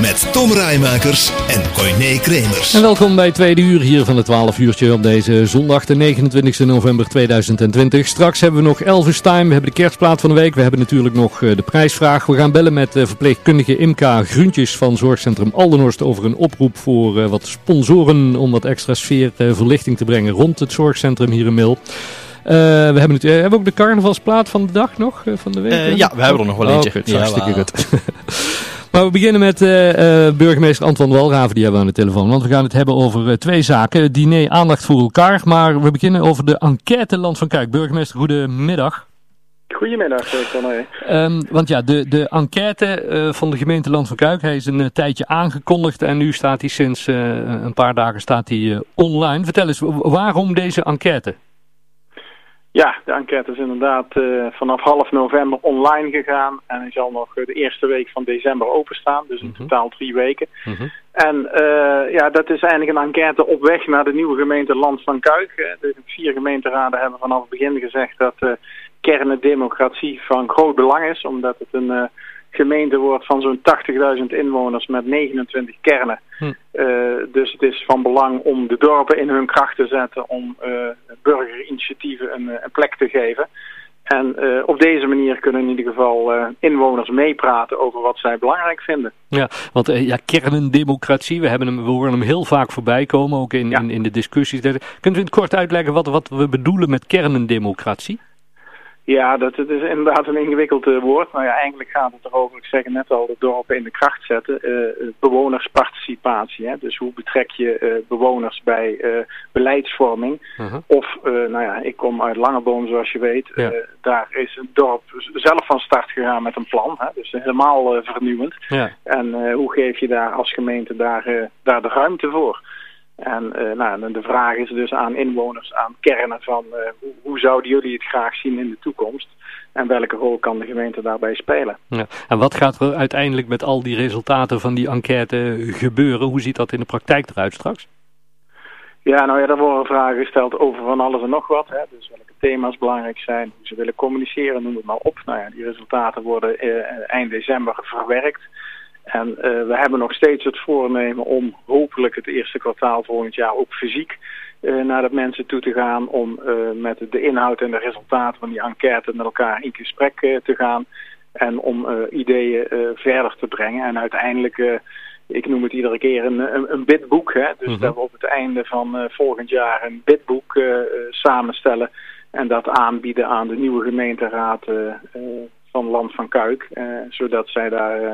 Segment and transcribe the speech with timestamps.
[0.00, 2.74] Met Tom Rijmakers en Corné Kremers.
[2.74, 5.96] En welkom bij het tweede uur hier van het 12 uurtje op deze zondag de
[5.96, 8.06] 29 november 2020.
[8.06, 10.54] Straks hebben we nog Elvis Time, we hebben de kerstplaat van de week.
[10.54, 12.26] We hebben natuurlijk nog eh, de prijsvraag.
[12.26, 17.28] We gaan bellen met verpleegkundige Imka Gruntjes van Zorgcentrum Aldenhorst over een oproep voor eh,
[17.28, 21.54] wat sponsoren om wat extra sfeer eh, verlichting te brengen rond het zorgcentrum hier in
[21.54, 21.78] Mil.
[22.44, 25.34] Uh, we hebben, het, uh, hebben we ook de carnavalsplaat van de dag nog, uh,
[25.36, 25.72] van de week?
[25.72, 26.88] Uh, ja, we hebben er nog wel eentje.
[26.88, 27.86] Oh, goed, hartstikke goed.
[28.92, 29.58] Maar we beginnen met
[30.36, 32.28] burgemeester Anton Walraven, die hebben we aan de telefoon.
[32.28, 34.12] Want we gaan het hebben over twee zaken.
[34.12, 35.40] Diner, aandacht voor elkaar.
[35.44, 37.70] Maar we beginnen over de enquête Land van Kuik.
[37.70, 39.08] Burgemeester, goedemiddag.
[39.68, 40.86] Goedemiddag, Conné.
[41.10, 44.66] Um, want ja, de, de enquête uh, van de gemeente Land van Kuik, hij is
[44.66, 47.16] een uh, tijdje aangekondigd en nu staat hij sinds uh,
[47.62, 49.44] een paar dagen staat hij, online.
[49.44, 51.34] Vertel eens, waarom deze enquête?
[52.72, 57.34] Ja, de enquête is inderdaad uh, vanaf half november online gegaan en hij zal nog
[57.34, 59.68] de eerste week van december openstaan, dus in mm -hmm.
[59.68, 60.46] totaal drie weken.
[60.64, 60.90] Mm -hmm.
[61.12, 65.02] En uh, ja, dat is eigenlijk een enquête op weg naar de nieuwe gemeente Land
[65.02, 65.76] van Kuik.
[65.80, 68.52] De vier gemeenteraden hebben vanaf het begin gezegd dat uh,
[69.00, 72.10] kerndemocratie van groot belang is, omdat het een
[72.50, 73.60] gemeente wordt van zo'n
[74.18, 76.20] 80.000 inwoners met 29 kernen.
[76.38, 76.52] Hm.
[76.72, 80.56] Uh, dus het is van belang om de dorpen in hun kracht te zetten om
[80.64, 80.68] uh,
[81.22, 83.48] burgerinitiatieven een, een, plek te geven.
[84.02, 88.80] En uh, op deze manier kunnen in ieder geval inwoners meepraten over wat zij belangrijk
[88.80, 89.12] vinden.
[89.28, 93.52] Ja, want ja, kernendemocratie, we, hebben hem, we horen hem heel vaak voorbij komen, ook
[93.52, 93.78] in, ja.
[93.78, 94.60] in, in de discussies.
[94.60, 98.20] Kunt u in het kort uitleggen wat, wat we bedoelen met kernendemocratie?
[99.10, 101.32] Ja, dat het is inderdaad een ingewikkeld uh, woord.
[101.32, 103.90] Nou ja, eigenlijk gaat het erover, ik zeg het net al, de dorpen in de
[103.90, 104.58] kracht zetten.
[104.62, 106.68] Uh, bewonersparticipatie.
[106.68, 106.74] Hè?
[106.78, 109.04] Dus hoe betrek je uh, bewoners bij
[109.52, 110.54] beleidsvorming?
[110.56, 110.74] -huh.
[110.86, 113.50] Of, nou ja, ik kom uit Langeboom zoals je weet.
[113.54, 113.72] Ja.
[114.00, 115.02] daar is het dorp
[115.34, 116.94] zelf van start gegaan met een plan.
[116.98, 117.06] Hè?
[117.14, 118.54] Dus helemaal vernieuwend.
[118.68, 118.90] Ja.
[119.04, 122.60] En hoe geef je daar als gemeente daar, daar de ruimte voor?
[123.20, 127.38] En uh, nou, de vraag is dus aan inwoners, aan kernen van uh, hoe, hoe,
[127.38, 129.28] zouden jullie het graag zien in de toekomst?
[129.72, 131.78] En welke rol kan de gemeente daarbij spelen?
[131.88, 132.06] Ja.
[132.28, 136.26] En wat gaat er uiteindelijk met al die resultaten van die enquête gebeuren?
[136.26, 137.88] Hoe ziet dat in de praktijk eruit straks?
[139.02, 141.68] Ja, nou ja, er worden vragen gesteld over van alles en nog wat.
[141.68, 141.82] Hè.
[141.90, 145.20] Dus welke thema's belangrijk zijn, hoe ze willen communiceren, noem het maar op.
[145.24, 148.40] Nou ja, die resultaten worden uh, eind december verwerkt.
[149.04, 153.54] En uh, we hebben nog steeds het voornemen om hopelijk het eerste kwartaal volgend jaar
[153.54, 154.18] ook fysiek
[154.60, 156.08] uh, naar de mensen toe te gaan.
[156.08, 160.40] Om uh, met de inhoud en de resultaten van die enquête met elkaar in gesprek
[160.44, 160.84] te gaan.
[161.32, 163.86] En om ideeën verder te brengen.
[163.86, 164.80] En uiteindelijk,
[165.26, 167.34] ik noem het iedere keer een, een, een bidboek.
[167.34, 167.46] Hè?
[167.58, 167.80] Dus mm -hmm.
[167.80, 170.60] dat we op het einde van volgend jaar een bidboek
[171.10, 171.90] samenstellen.
[172.30, 174.66] En dat aanbieden aan de nieuwe gemeenteraad
[175.72, 178.12] van Land van Kuik, eh, zodat zij daar uh,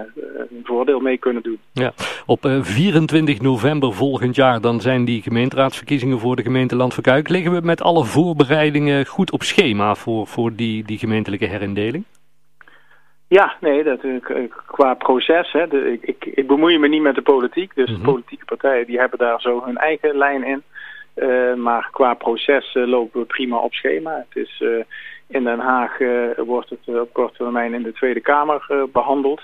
[0.51, 1.59] een voordeel mee kunnen doen.
[1.73, 1.93] Ja.
[2.27, 7.03] Op uh, 24 november volgend jaar dan zijn die gemeenteraadsverkiezingen voor de gemeente Land van
[7.03, 7.29] Kuik.
[7.29, 12.05] Liggen we met alle voorbereidingen goed op schema voor, voor die, die gemeentelijke herindeling?
[13.29, 14.01] Ja, nee, dat,
[14.67, 17.95] qua proces, hè, de, ik, ik, ik bemoei me niet met de politiek, dus mm
[17.95, 18.05] -hmm.
[18.05, 20.63] de politieke partijen die hebben daar zo hun eigen lijn in.
[21.17, 24.25] Uh, maar qua proces uh, lopen we prima op schema.
[24.29, 24.85] Het is uh,
[25.29, 25.99] in Den Haag
[26.37, 29.43] wordt het op korte termijn in de Tweede Kamer behandeld.